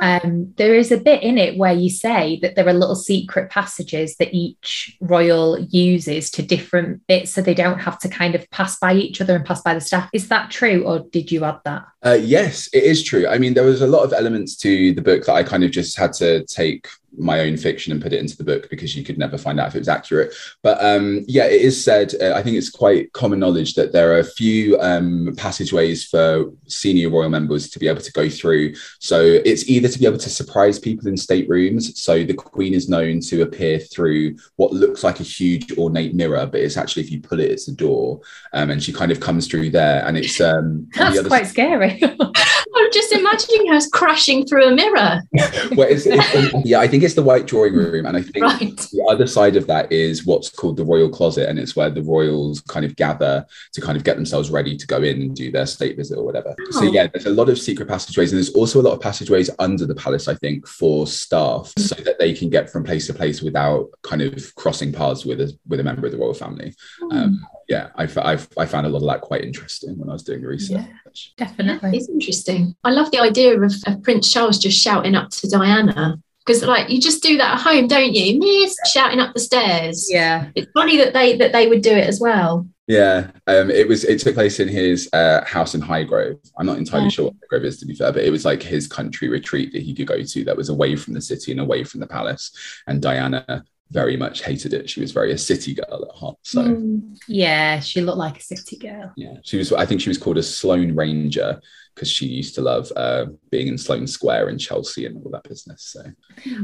Um, 0.00 0.52
there 0.56 0.74
is 0.74 0.92
a 0.92 0.98
bit 0.98 1.22
in 1.22 1.38
it 1.38 1.56
where 1.56 1.72
you 1.72 1.90
say 1.90 2.38
that 2.42 2.54
there 2.54 2.68
are 2.68 2.72
little 2.72 2.96
secret 2.96 3.50
passages 3.50 4.16
that 4.16 4.34
each 4.34 4.96
royal 5.00 5.58
uses 5.58 6.30
to 6.32 6.42
different 6.42 7.06
bits 7.06 7.32
so 7.32 7.40
they 7.40 7.54
don't 7.54 7.78
have 7.78 7.98
to 8.00 8.08
kind 8.08 8.34
of 8.34 8.48
pass 8.50 8.78
by 8.78 8.94
each 8.94 9.20
other 9.20 9.36
and 9.36 9.44
pass 9.44 9.62
by 9.62 9.74
the 9.74 9.80
staff. 9.80 10.10
Is 10.12 10.28
that 10.28 10.50
true 10.50 10.84
or 10.84 11.00
did 11.00 11.30
you 11.30 11.44
add 11.44 11.60
that? 11.64 11.84
Uh, 12.04 12.18
yes, 12.20 12.68
it 12.72 12.84
is 12.84 13.02
true. 13.02 13.26
I 13.26 13.38
mean, 13.38 13.54
there 13.54 13.64
was 13.64 13.80
a 13.80 13.86
lot 13.86 14.04
of 14.04 14.12
elements 14.12 14.56
to 14.56 14.92
the 14.92 15.00
book 15.00 15.24
that 15.24 15.32
I 15.32 15.42
kind 15.42 15.64
of 15.64 15.70
just 15.70 15.96
had 15.96 16.12
to 16.14 16.44
take 16.44 16.86
my 17.18 17.40
own 17.40 17.56
fiction 17.56 17.92
and 17.92 18.02
put 18.02 18.12
it 18.12 18.20
into 18.20 18.36
the 18.36 18.44
book 18.44 18.68
because 18.70 18.96
you 18.96 19.04
could 19.04 19.18
never 19.18 19.38
find 19.38 19.60
out 19.60 19.68
if 19.68 19.74
it 19.74 19.80
was 19.80 19.88
accurate. 19.88 20.34
But 20.62 20.82
um, 20.84 21.24
yeah, 21.26 21.44
it 21.44 21.60
is 21.60 21.82
said, 21.82 22.14
uh, 22.20 22.32
I 22.34 22.42
think 22.42 22.56
it's 22.56 22.70
quite 22.70 23.12
common 23.12 23.38
knowledge 23.38 23.74
that 23.74 23.92
there 23.92 24.12
are 24.12 24.18
a 24.18 24.24
few 24.24 24.78
um, 24.80 25.34
passageways 25.36 26.04
for 26.04 26.52
senior 26.66 27.10
royal 27.10 27.28
members 27.28 27.68
to 27.70 27.78
be 27.78 27.88
able 27.88 28.00
to 28.00 28.12
go 28.12 28.28
through. 28.28 28.74
So 28.98 29.20
it's 29.20 29.68
either 29.68 29.88
to 29.88 29.98
be 29.98 30.06
able 30.06 30.18
to 30.18 30.30
surprise 30.30 30.78
people 30.78 31.08
in 31.08 31.16
staterooms. 31.16 32.00
So 32.00 32.24
the 32.24 32.34
Queen 32.34 32.74
is 32.74 32.88
known 32.88 33.20
to 33.20 33.42
appear 33.42 33.78
through 33.78 34.36
what 34.56 34.72
looks 34.72 35.04
like 35.04 35.20
a 35.20 35.24
huge 35.24 35.76
ornate 35.78 36.14
mirror, 36.14 36.46
but 36.46 36.60
it's 36.60 36.76
actually, 36.76 37.02
if 37.02 37.10
you 37.10 37.20
pull 37.20 37.40
it, 37.40 37.50
it's 37.50 37.68
a 37.68 37.72
door. 37.72 38.20
Um, 38.52 38.70
and 38.70 38.82
she 38.82 38.92
kind 38.92 39.12
of 39.12 39.20
comes 39.20 39.46
through 39.46 39.70
there. 39.70 40.04
And 40.06 40.16
it's 40.16 40.40
um, 40.40 40.88
That's 40.94 41.26
quite 41.26 41.46
scary. 41.46 41.93
I'm 42.76 42.92
just 42.92 43.12
imagining 43.12 43.72
her 43.72 43.78
crashing 43.92 44.46
through 44.46 44.66
a 44.66 44.74
mirror. 44.74 45.22
well, 45.76 45.88
it's, 45.88 46.06
it's, 46.06 46.54
yeah, 46.66 46.80
I 46.80 46.88
think 46.88 47.02
it's 47.04 47.14
the 47.14 47.22
white 47.22 47.46
drawing 47.46 47.74
room, 47.74 48.04
and 48.06 48.16
I 48.16 48.22
think 48.22 48.44
Right. 48.44 48.76
the 48.76 49.06
other 49.10 49.26
side 49.26 49.56
of 49.56 49.66
that 49.68 49.90
is 49.92 50.26
what's 50.26 50.50
called 50.50 50.76
the 50.76 50.84
royal 50.84 51.08
closet, 51.08 51.48
and 51.48 51.58
it's 51.58 51.76
where 51.76 51.90
the 51.90 52.02
royals 52.02 52.60
kind 52.62 52.84
of 52.84 52.96
gather 52.96 53.46
to 53.74 53.80
kind 53.80 53.96
of 53.96 54.04
get 54.04 54.16
themselves 54.16 54.50
ready 54.50 54.76
to 54.76 54.86
go 54.86 54.98
in 55.02 55.22
and 55.22 55.36
do 55.36 55.50
their 55.52 55.66
state 55.66 55.96
visit 55.96 56.18
or 56.18 56.24
whatever. 56.24 56.54
So 56.70 56.80
Oh. 56.80 56.92
yeah, 56.92 57.06
there's 57.06 57.26
a 57.26 57.30
lot 57.30 57.48
of 57.48 57.58
secret 57.58 57.88
passageways, 57.88 58.32
and 58.32 58.38
there's 58.38 58.50
also 58.54 58.80
a 58.80 58.82
lot 58.82 58.92
of 58.94 59.00
passageways 59.00 59.50
under 59.58 59.86
the 59.86 59.94
palace, 59.94 60.26
I 60.28 60.34
think, 60.34 60.66
for 60.66 61.06
staff, 61.06 61.72
so 61.78 61.94
that 62.02 62.18
they 62.18 62.32
can 62.34 62.50
get 62.50 62.70
from 62.70 62.82
place 62.84 63.06
to 63.06 63.14
place 63.14 63.40
without 63.40 63.88
kind 64.02 64.20
of 64.22 64.54
crossing 64.56 64.92
paths 64.92 65.24
with 65.24 65.40
a 65.40 65.56
with 65.68 65.80
a 65.80 65.84
member 65.84 66.06
of 66.06 66.12
the 66.12 66.18
royal 66.18 66.34
family. 66.34 66.74
Um, 67.12 67.44
yeah, 67.68 67.90
i 67.96 68.06
found 68.06 68.86
a 68.86 68.88
lot 68.88 68.98
of 68.98 69.06
that 69.06 69.20
quite 69.20 69.42
interesting 69.42 69.98
when 69.98 70.08
I 70.08 70.12
was 70.12 70.22
doing 70.22 70.42
the 70.42 70.48
research. 70.48 71.34
Definitely. 71.36 71.96
It's 71.96 72.08
interesting. 72.08 72.74
I 72.84 72.90
love 72.90 73.10
the 73.10 73.20
idea 73.20 73.58
of, 73.60 73.72
of 73.86 74.02
Prince 74.02 74.30
Charles 74.32 74.58
just 74.58 74.78
shouting 74.80 75.14
up 75.14 75.30
to 75.30 75.48
Diana 75.48 76.20
because, 76.44 76.62
like, 76.62 76.90
you 76.90 77.00
just 77.00 77.22
do 77.22 77.38
that 77.38 77.54
at 77.54 77.60
home, 77.60 77.86
don't 77.88 78.12
you? 78.14 78.38
Miss 78.38 78.76
shouting 78.92 79.20
up 79.20 79.32
the 79.34 79.40
stairs. 79.40 80.08
Yeah. 80.10 80.50
It's 80.54 80.70
funny 80.72 80.96
that 80.98 81.12
they 81.14 81.36
that 81.38 81.52
they 81.52 81.68
would 81.68 81.82
do 81.82 81.92
it 81.92 82.06
as 82.06 82.20
well. 82.20 82.66
Yeah, 82.86 83.30
um, 83.46 83.70
it 83.70 83.88
was. 83.88 84.04
It 84.04 84.20
took 84.20 84.34
place 84.34 84.60
in 84.60 84.68
his 84.68 85.08
uh, 85.14 85.42
house 85.46 85.74
in 85.74 85.80
Highgrove. 85.80 86.38
I'm 86.58 86.66
not 86.66 86.76
entirely 86.76 87.06
Yeah. 87.06 87.10
sure 87.10 87.24
what 87.26 87.34
Highgrove 87.50 87.64
is, 87.64 87.78
to 87.78 87.86
be 87.86 87.94
fair, 87.94 88.12
but 88.12 88.24
it 88.24 88.30
was 88.30 88.44
like 88.44 88.62
his 88.62 88.86
country 88.86 89.28
retreat 89.28 89.72
that 89.72 89.82
he 89.82 89.94
could 89.94 90.06
go 90.06 90.22
to 90.22 90.44
that 90.44 90.56
was 90.56 90.68
away 90.68 90.94
from 90.96 91.14
the 91.14 91.22
city 91.22 91.50
and 91.52 91.62
away 91.62 91.82
from 91.82 92.00
the 92.00 92.06
palace. 92.06 92.52
And 92.86 93.00
Diana 93.00 93.64
very 93.90 94.16
much 94.16 94.42
hated 94.42 94.72
it. 94.72 94.88
She 94.90 95.00
was 95.00 95.12
very 95.12 95.32
a 95.32 95.38
city 95.38 95.74
girl 95.74 96.06
at 96.10 96.16
heart. 96.16 96.36
So 96.42 96.62
Mm. 96.62 97.16
Yeah, 97.28 97.80
she 97.80 98.00
looked 98.00 98.18
like 98.18 98.38
a 98.38 98.42
city 98.42 98.76
girl. 98.76 99.12
yeah, 99.16 99.36
she 99.42 99.58
was. 99.58 99.72
I 99.72 99.86
think 99.86 100.00
she 100.00 100.08
was 100.10 100.18
called 100.18 100.38
a 100.38 100.42
Sloane 100.42 100.94
Ranger 100.94 101.60
because 101.94 102.10
she 102.10 102.26
used 102.26 102.56
to 102.56 102.60
love 102.60 102.90
uh, 102.96 103.26
being 103.50 103.68
in 103.68 103.78
Sloane 103.78 104.08
Square 104.08 104.48
in 104.48 104.58
Chelsea 104.58 105.06
and 105.06 105.16
all 105.24 105.30
that 105.30 105.44
business. 105.44 105.84
So 105.92 106.02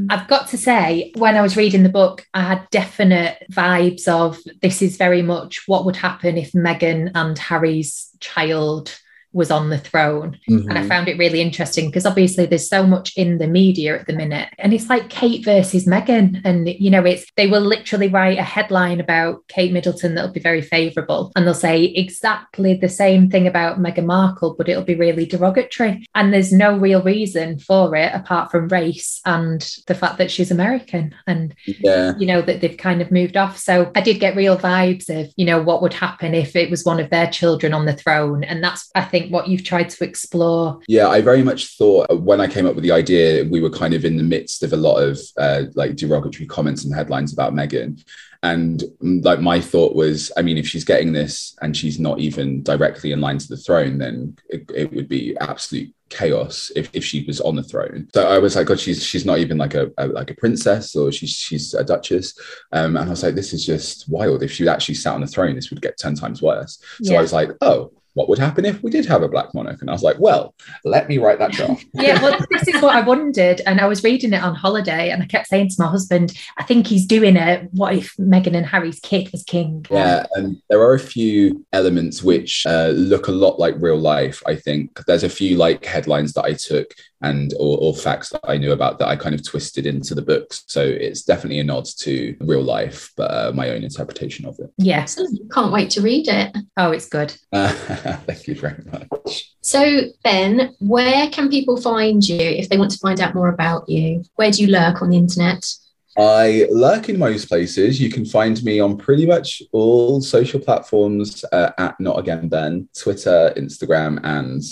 I've 0.09 0.27
got 0.27 0.49
to 0.49 0.59
say, 0.59 1.13
when 1.17 1.37
I 1.37 1.41
was 1.43 1.57
reading 1.57 1.85
the 1.85 1.89
book, 1.89 2.27
I 2.35 2.43
had 2.43 2.67
definite 2.71 3.47
vibes 3.53 4.09
of 4.09 4.39
this 4.61 4.83
is 4.83 4.97
very 4.97 5.23
much 5.23 5.63
what 5.69 5.85
would 5.85 5.95
happen 5.97 6.37
if 6.37 6.51
Meghan 6.51 7.13
and 7.15 7.39
Harry's 7.39 8.11
child 8.19 8.99
was 9.33 9.51
on 9.51 9.71
the 9.71 9.79
throne. 9.79 10.39
And 10.47 10.73
I 10.73 10.81
mm-hmm. 10.81 10.89
found 10.89 11.09
it 11.09 11.19
really 11.19 11.41
interesting 11.41 11.87
because 11.87 12.07
obviously 12.07 12.47
there's 12.47 12.69
so 12.69 12.87
much 12.87 13.13
in 13.17 13.39
the 13.39 13.47
media 13.47 13.99
at 13.99 14.07
the 14.07 14.13
minute. 14.13 14.49
And 14.59 14.73
it's 14.73 14.89
like 14.89 15.09
Kate 15.09 15.45
versus 15.45 15.87
Meghan. 15.87 16.41
And, 16.45 16.69
you 16.69 16.91
know, 16.91 17.05
it's 17.05 17.27
they 17.37 17.47
will 17.47 17.61
literally 17.61 18.09
write 18.09 18.39
a 18.39 18.43
headline 18.43 19.01
about 19.01 19.47
Kate 19.49 19.73
Middleton 19.73 20.15
that'll 20.15 20.33
be 20.33 20.41
very 20.41 20.63
favourable. 20.63 21.33
And 21.37 21.47
they'll 21.47 21.55
say 21.55 21.85
exactly 21.85 22.75
the 22.75 22.89
same 22.89 23.31
thing 23.31 23.47
about 23.47 23.79
Meghan 23.79 24.07
Markle, 24.07 24.55
but 24.57 24.69
it'll 24.69 24.85
be 24.85 24.95
really 24.95 25.27
derogatory. 25.27 26.07
And 26.15 26.33
there's 26.33 26.53
no 26.53 26.77
real 26.77 27.03
reason 27.03 27.59
for 27.59 27.95
it 27.97 28.13
apart 28.15 28.51
from 28.51 28.69
race 28.69 29.21
and 29.25 29.61
the 29.87 29.95
fact 29.95 30.19
that 30.19 30.31
she's 30.31 30.51
American. 30.51 31.15
And 31.27 31.55
yeah, 31.67 32.13
you 32.19 32.27
know 32.27 32.43
that 32.43 32.61
they've 32.61 32.77
kind 32.77 33.01
of 33.01 33.11
moved 33.11 33.37
off 33.37 33.59
so 33.59 33.91
i 33.95 34.01
did 34.01 34.21
get 34.21 34.37
real 34.37 34.57
vibes 34.57 35.09
of 35.09 35.33
you 35.37 35.45
know 35.45 35.61
what 35.61 35.83
would 35.83 35.93
happen 35.93 36.35
if 36.35 36.55
it 36.55 36.71
was 36.71 36.85
one 36.85 37.01
of 37.01 37.11
their 37.11 37.29
children 37.31 37.73
on 37.73 37.87
the 37.87 37.93
throne 37.93 38.45
and 38.45 38.63
that's 38.63 38.91
i 38.95 39.03
think 39.03 39.20
what 39.29 39.49
you've 39.49 39.65
tried 39.65 39.91
to 39.91 40.05
explore 40.05 40.81
Yeah, 40.89 41.09
I 41.09 41.21
very 41.21 41.43
much 41.43 41.77
thought 41.77 42.11
uh, 42.11 42.17
when 42.17 42.41
I 42.41 42.47
came 42.47 42.67
up 42.67 42.75
with 42.75 42.85
the 42.85 42.93
idea, 42.93 43.45
we 43.45 43.61
were 43.61 43.71
kind 43.71 43.95
of 43.95 44.05
in 44.05 44.17
the 44.17 44.23
midst 44.23 44.63
of 44.63 44.73
a 44.73 44.77
lot 44.77 44.99
of 44.99 45.19
uh, 45.37 45.65
like 45.75 45.97
derogatory 45.97 46.47
comments 46.47 46.85
and 46.85 46.95
headlines 46.95 47.33
about 47.33 47.55
Meghan. 47.55 48.03
And 48.43 48.83
mm, 49.03 49.25
like 49.25 49.41
my 49.41 49.61
thought 49.61 49.95
was, 49.95 50.33
I 50.37 50.43
mean, 50.43 50.57
if 50.57 50.67
she's 50.67 50.85
getting 50.85 51.13
this 51.13 51.57
and 51.61 51.77
she's 51.77 52.01
not 52.01 52.21
even 52.21 52.63
directly 52.63 53.13
in 53.13 53.21
line 53.21 53.39
to 53.39 53.49
the 53.49 53.57
throne, 53.57 53.99
then 53.99 54.37
it, 54.49 54.71
it 54.75 54.93
would 54.93 55.09
be 55.09 55.37
absolute 55.39 55.95
chaos 56.09 56.73
if, 56.75 56.91
if 56.93 57.05
she 57.05 57.25
was 57.27 57.41
on 57.41 57.57
the 57.57 57.63
throne. 57.63 58.09
So 58.15 58.27
I 58.27 58.39
was 58.39 58.57
like, 58.57 58.67
God, 58.67 58.81
she's 58.81 59.05
she's 59.05 59.27
not 59.27 59.39
even 59.39 59.59
like 59.59 59.75
a, 59.75 59.91
a 59.99 60.09
like 60.09 60.31
a 60.31 60.35
princess 60.35 60.97
or 60.97 61.13
she's 61.13 61.31
she's 61.33 61.75
a 61.75 61.85
duchess. 61.85 62.39
Um, 62.73 62.97
and 62.97 63.07
I 63.07 63.11
was 63.11 63.23
like, 63.23 63.35
this 63.35 63.53
is 63.53 63.65
just 63.65 64.09
wild. 64.09 64.43
If 64.43 64.53
she 64.53 64.69
actually 64.69 64.97
sat 64.97 65.15
on 65.15 65.21
the 65.21 65.27
throne, 65.27 65.55
this 65.55 65.71
would 65.71 65.83
get 65.83 65.99
ten 65.99 66.15
times 66.15 66.43
worse. 66.43 66.83
So 67.03 67.13
Yeah. 67.13 67.19
I 67.19 67.23
was 67.23 67.33
like, 67.33 67.51
oh, 67.61 67.93
what 68.15 68.29
would 68.29 68.39
happen 68.39 68.65
if 68.65 68.83
we 68.83 68.91
did 68.91 69.07
have 69.07 69.23
a 69.23 69.29
black 69.29 69.55
monarch? 69.55 69.81
And 69.81 69.91
I 69.91 69.93
was 69.93 70.03
like, 70.03 70.19
well, 70.19 70.55
let 70.85 71.09
me 71.09 71.19
write 71.19 71.39
that 71.39 71.53
draft. 71.53 71.85
yeah 71.95 72.21
well 72.23 72.39
this 72.51 72.69
is 72.69 72.83
what 72.83 72.95
i 72.95 73.01
wondered 73.01 73.61
and 73.67 73.81
i 73.81 73.87
was 73.87 74.03
reading 74.03 74.33
it 74.33 74.43
on 74.43 74.55
holiday 74.55 75.11
and 75.11 75.23
i 75.23 75.27
kept 75.27 75.49
saying 75.49 75.69
to 75.69 75.77
my 75.79 75.87
husband 75.87 76.33
i 76.59 76.63
think 76.63 76.87
he's 76.87 77.07
doing 77.07 77.37
it 77.37 77.69
what 77.73 77.95
if 77.95 78.15
meghan 78.17 78.57
and 78.57 78.67
harry's 78.67 79.01
kid 79.01 79.31
was 79.33 79.43
king 79.45 79.85
Yeah, 79.91 80.27
and 80.35 80.61
there 80.69 80.81
are 80.81 80.95
a 80.95 80.99
few 80.99 81.65
elements 81.73 82.23
which 82.23 82.67
uh, 82.67 82.89
look 82.89 83.29
a 83.29 83.33
lot 83.33 83.59
like 83.59 83.75
real 83.79 83.99
life. 83.99 84.43
I 84.47 84.57
think 84.57 85.05
there's 85.07 85.25
a 85.25 85.29
few 85.29 85.57
like 85.57 85.85
headlines 85.85 86.33
that 86.35 86.45
I 86.45 86.55
took 86.55 86.95
and 87.23 87.53
or, 87.59 87.79
or 87.79 87.95
facts 87.95 88.31
that 88.31 88.41
I 88.45 88.57
knew 88.57 88.73
about 88.73 88.99
that 88.99 89.09
I 89.09 89.17
kind 89.17 89.35
of 89.35 89.45
twisted 89.47 89.87
into 89.87 90.15
the 90.15 90.23
books. 90.23 90.65
So 90.67 90.83
it's 90.83 91.23
definitely 91.23 91.59
a 91.61 91.65
nod 91.65 91.87
to 91.99 92.37
real 92.41 92.63
life, 92.63 93.11
but 93.17 93.31
uh, 93.31 93.53
my 93.55 93.71
own 93.71 93.83
interpretation 93.85 94.47
of 94.47 94.59
it. 94.59 94.71
Yes, 94.79 95.19
Can't 95.53 95.73
wait 95.73 95.91
to 95.91 96.01
read 96.01 96.29
it. 96.29 96.57
oh 96.77 96.91
it's 96.91 97.09
good 97.09 97.35
Uh, 97.53 97.69
thank 98.27 98.47
you 98.47 98.55
very 98.55 98.83
much. 98.91 99.53
So, 99.63 100.03
Ben, 100.25 100.75
where 100.81 101.29
can 101.31 101.49
people 101.51 101.81
find 101.81 102.27
you 102.27 102.39
if 102.39 102.69
they 102.69 102.79
want 102.79 102.91
to 102.93 102.99
find 102.99 103.21
out 103.21 103.35
more 103.35 103.49
about 103.49 103.89
you? 103.89 104.25
Where 104.37 104.51
do 104.51 104.63
you 104.63 104.69
lurk 104.71 105.03
on 105.03 105.11
the 105.11 105.17
internet? 105.19 105.65
I 106.19 106.67
lurk 106.71 107.09
in 107.09 107.19
most 107.19 107.47
places. 107.49 108.01
You 108.01 108.11
can 108.11 108.25
find 108.25 108.63
me 108.65 108.81
on 108.81 108.97
pretty 108.97 109.27
much 109.27 109.63
all 109.73 110.21
social 110.21 110.59
platforms 110.59 111.45
uh, 111.53 111.71
at 111.79 111.99
Not 112.01 112.19
Again 112.19 112.49
Ben, 112.49 112.89
Twitter, 112.99 113.53
Instagram, 113.57 114.19
and 114.25 114.63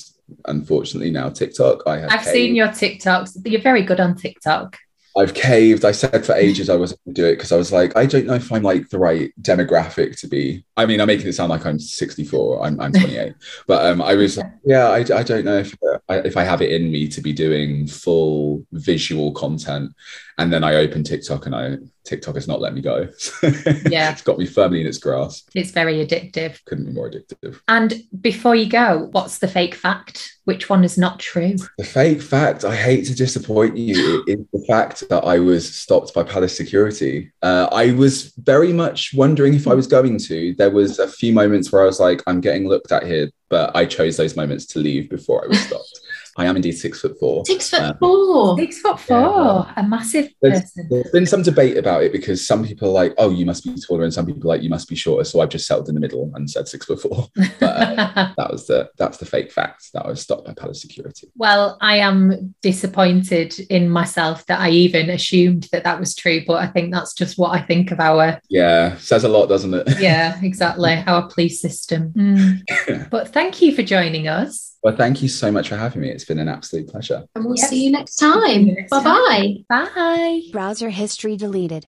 unfortunately 0.46 1.10
now 1.10 1.28
TikTok. 1.28 1.82
I 1.86 1.98
have 1.98 2.10
i've 2.10 2.24
seen 2.24 2.54
your 2.54 2.68
tiktoks 2.68 3.36
you're 3.44 3.60
very 3.60 3.82
good 3.82 4.00
on 4.00 4.14
tiktok 4.14 4.78
I've 5.18 5.34
caved. 5.34 5.84
I 5.84 5.90
said 5.90 6.24
for 6.24 6.34
ages 6.34 6.70
I 6.70 6.76
wasn't 6.76 7.00
going 7.04 7.14
to 7.14 7.22
do 7.22 7.26
it 7.26 7.36
because 7.36 7.50
I 7.50 7.56
was 7.56 7.72
like, 7.72 7.96
I 7.96 8.06
don't 8.06 8.26
know 8.26 8.34
if 8.34 8.52
I'm 8.52 8.62
like 8.62 8.88
the 8.88 9.00
right 9.00 9.32
demographic 9.42 10.18
to 10.20 10.28
be. 10.28 10.64
I 10.76 10.86
mean, 10.86 11.00
I'm 11.00 11.08
making 11.08 11.26
it 11.26 11.32
sound 11.32 11.50
like 11.50 11.66
I'm 11.66 11.80
64. 11.80 12.64
I'm, 12.64 12.80
I'm 12.80 12.92
28, 12.94 13.34
but 13.66 13.84
um, 13.84 14.00
I 14.00 14.14
was 14.14 14.36
like, 14.36 14.52
yeah, 14.64 14.88
I, 14.88 14.98
I 14.98 15.22
don't 15.24 15.44
know 15.44 15.58
if 15.58 15.74
uh, 15.82 15.98
I, 16.08 16.18
if 16.18 16.36
I 16.36 16.44
have 16.44 16.62
it 16.62 16.70
in 16.70 16.92
me 16.92 17.08
to 17.08 17.20
be 17.20 17.32
doing 17.32 17.88
full 17.88 18.64
visual 18.72 19.32
content. 19.32 19.92
And 20.36 20.52
then 20.52 20.62
I 20.62 20.76
opened 20.76 21.06
TikTok 21.06 21.46
and 21.46 21.54
I 21.54 21.78
TikTok 22.08 22.36
has 22.36 22.48
not 22.48 22.60
let 22.60 22.72
me 22.72 22.80
go. 22.80 23.08
Yeah. 23.42 24.10
it's 24.12 24.22
got 24.22 24.38
me 24.38 24.46
firmly 24.46 24.80
in 24.80 24.86
its 24.86 24.96
grasp. 24.96 25.50
It's 25.54 25.72
very 25.72 26.04
addictive. 26.04 26.64
Couldn't 26.64 26.86
be 26.86 26.92
more 26.92 27.10
addictive. 27.10 27.60
And 27.68 28.02
before 28.20 28.54
you 28.54 28.66
go, 28.66 29.08
what's 29.12 29.38
the 29.38 29.48
fake 29.48 29.74
fact? 29.74 30.38
Which 30.44 30.70
one 30.70 30.84
is 30.84 30.96
not 30.96 31.20
true? 31.20 31.56
The 31.76 31.84
fake 31.84 32.22
fact, 32.22 32.64
I 32.64 32.74
hate 32.74 33.04
to 33.06 33.14
disappoint 33.14 33.76
you, 33.76 34.24
is 34.26 34.38
the 34.54 34.64
fact 34.66 35.06
that 35.10 35.22
I 35.24 35.38
was 35.38 35.70
stopped 35.72 36.14
by 36.14 36.22
palace 36.22 36.56
security. 36.56 37.30
Uh, 37.42 37.68
I 37.70 37.92
was 37.92 38.32
very 38.38 38.72
much 38.72 39.12
wondering 39.14 39.52
if 39.52 39.68
I 39.68 39.74
was 39.74 39.86
going 39.86 40.18
to. 40.18 40.54
There 40.54 40.70
was 40.70 40.98
a 40.98 41.08
few 41.08 41.34
moments 41.34 41.70
where 41.70 41.82
I 41.82 41.86
was 41.86 42.00
like, 42.00 42.22
I'm 42.26 42.40
getting 42.40 42.66
looked 42.66 42.90
at 42.90 43.06
here, 43.06 43.30
but 43.50 43.76
I 43.76 43.84
chose 43.84 44.16
those 44.16 44.34
moments 44.34 44.64
to 44.66 44.78
leave 44.78 45.10
before 45.10 45.44
I 45.44 45.48
was 45.48 45.60
stopped. 45.60 46.00
I 46.38 46.46
am 46.46 46.56
indeed 46.56 46.72
six 46.72 47.00
foot 47.00 47.16
four. 47.18 47.44
Six 47.44 47.68
foot 47.70 47.80
Um, 47.82 47.96
four. 47.98 48.56
Six 48.58 48.80
foot 48.80 49.00
four, 49.00 49.66
a 49.76 49.82
massive 49.82 50.28
There's, 50.40 50.60
person. 50.62 50.86
there's 50.90 51.10
been 51.10 51.26
some 51.26 51.42
debate 51.42 51.76
about 51.76 52.04
it 52.04 52.12
because 52.12 52.46
some 52.46 52.64
people 52.64 52.88
are 52.88 52.92
like, 52.92 53.14
oh, 53.18 53.30
you 53.30 53.44
must 53.44 53.64
be 53.64 53.74
taller, 53.80 54.04
and 54.04 54.14
some 54.14 54.24
people 54.24 54.44
are 54.44 54.54
like, 54.54 54.62
you 54.62 54.70
must 54.70 54.88
be 54.88 54.94
shorter. 54.96 55.24
So 55.24 55.40
I've 55.40 55.48
just 55.48 55.66
settled 55.66 55.88
in 55.88 55.94
the 55.94 56.00
middle 56.00 56.30
and 56.34 56.48
said 56.48 56.68
six 56.68 56.86
foot 56.86 57.00
four. 57.02 57.28
But 57.60 57.98
uh, 57.98 58.32
that 58.36 58.50
was 58.50 58.66
the 58.66 58.90
that's 58.96 59.18
the 59.18 59.26
fake 59.26 59.50
fact 59.52 59.92
that 59.92 60.04
I 60.06 60.08
was 60.08 60.20
stopped 60.22 60.46
by 60.46 60.54
palace 60.54 60.80
security. 60.80 61.28
well, 61.36 61.76
I 61.80 61.98
am 61.98 62.54
disappointed 62.62 63.58
in 63.70 63.88
myself 63.90 64.46
that 64.46 64.60
I 64.60 64.70
even 64.70 65.10
assumed 65.10 65.68
that 65.72 65.84
that 65.84 65.98
was 65.98 66.14
true, 66.14 66.42
but 66.46 66.54
I 66.62 66.66
think 66.68 66.92
that's 66.94 67.14
just 67.14 67.36
what 67.38 67.50
I 67.50 67.60
think 67.60 67.90
of 67.90 68.00
our 68.00 68.40
Yeah, 68.48 68.96
says 68.98 69.24
a 69.24 69.28
lot, 69.28 69.46
doesn't 69.48 69.74
it? 69.74 69.88
yeah, 70.00 70.38
exactly, 70.42 71.02
our 71.06 71.28
police 71.28 71.60
system. 71.60 72.12
Mm. 72.16 73.08
But 73.10 73.28
thank 73.32 73.60
you 73.62 73.74
for 73.74 73.82
joining 73.82 74.28
us. 74.28 74.67
Well, 74.82 74.94
thank 74.96 75.22
you 75.22 75.28
so 75.28 75.50
much 75.50 75.68
for 75.70 75.76
having 75.76 76.02
me. 76.02 76.08
It's 76.08 76.24
been 76.24 76.38
an 76.38 76.48
absolute 76.48 76.88
pleasure. 76.88 77.24
And 77.34 77.44
we'll 77.44 77.56
Yes. 77.56 77.68
see 77.68 77.84
you 77.84 77.90
next 77.90 78.16
time. 78.16 78.76
Bye 78.90 79.02
bye. 79.02 79.54
Bye. 79.68 80.42
Browser 80.52 80.90
history 80.90 81.36
deleted. 81.36 81.76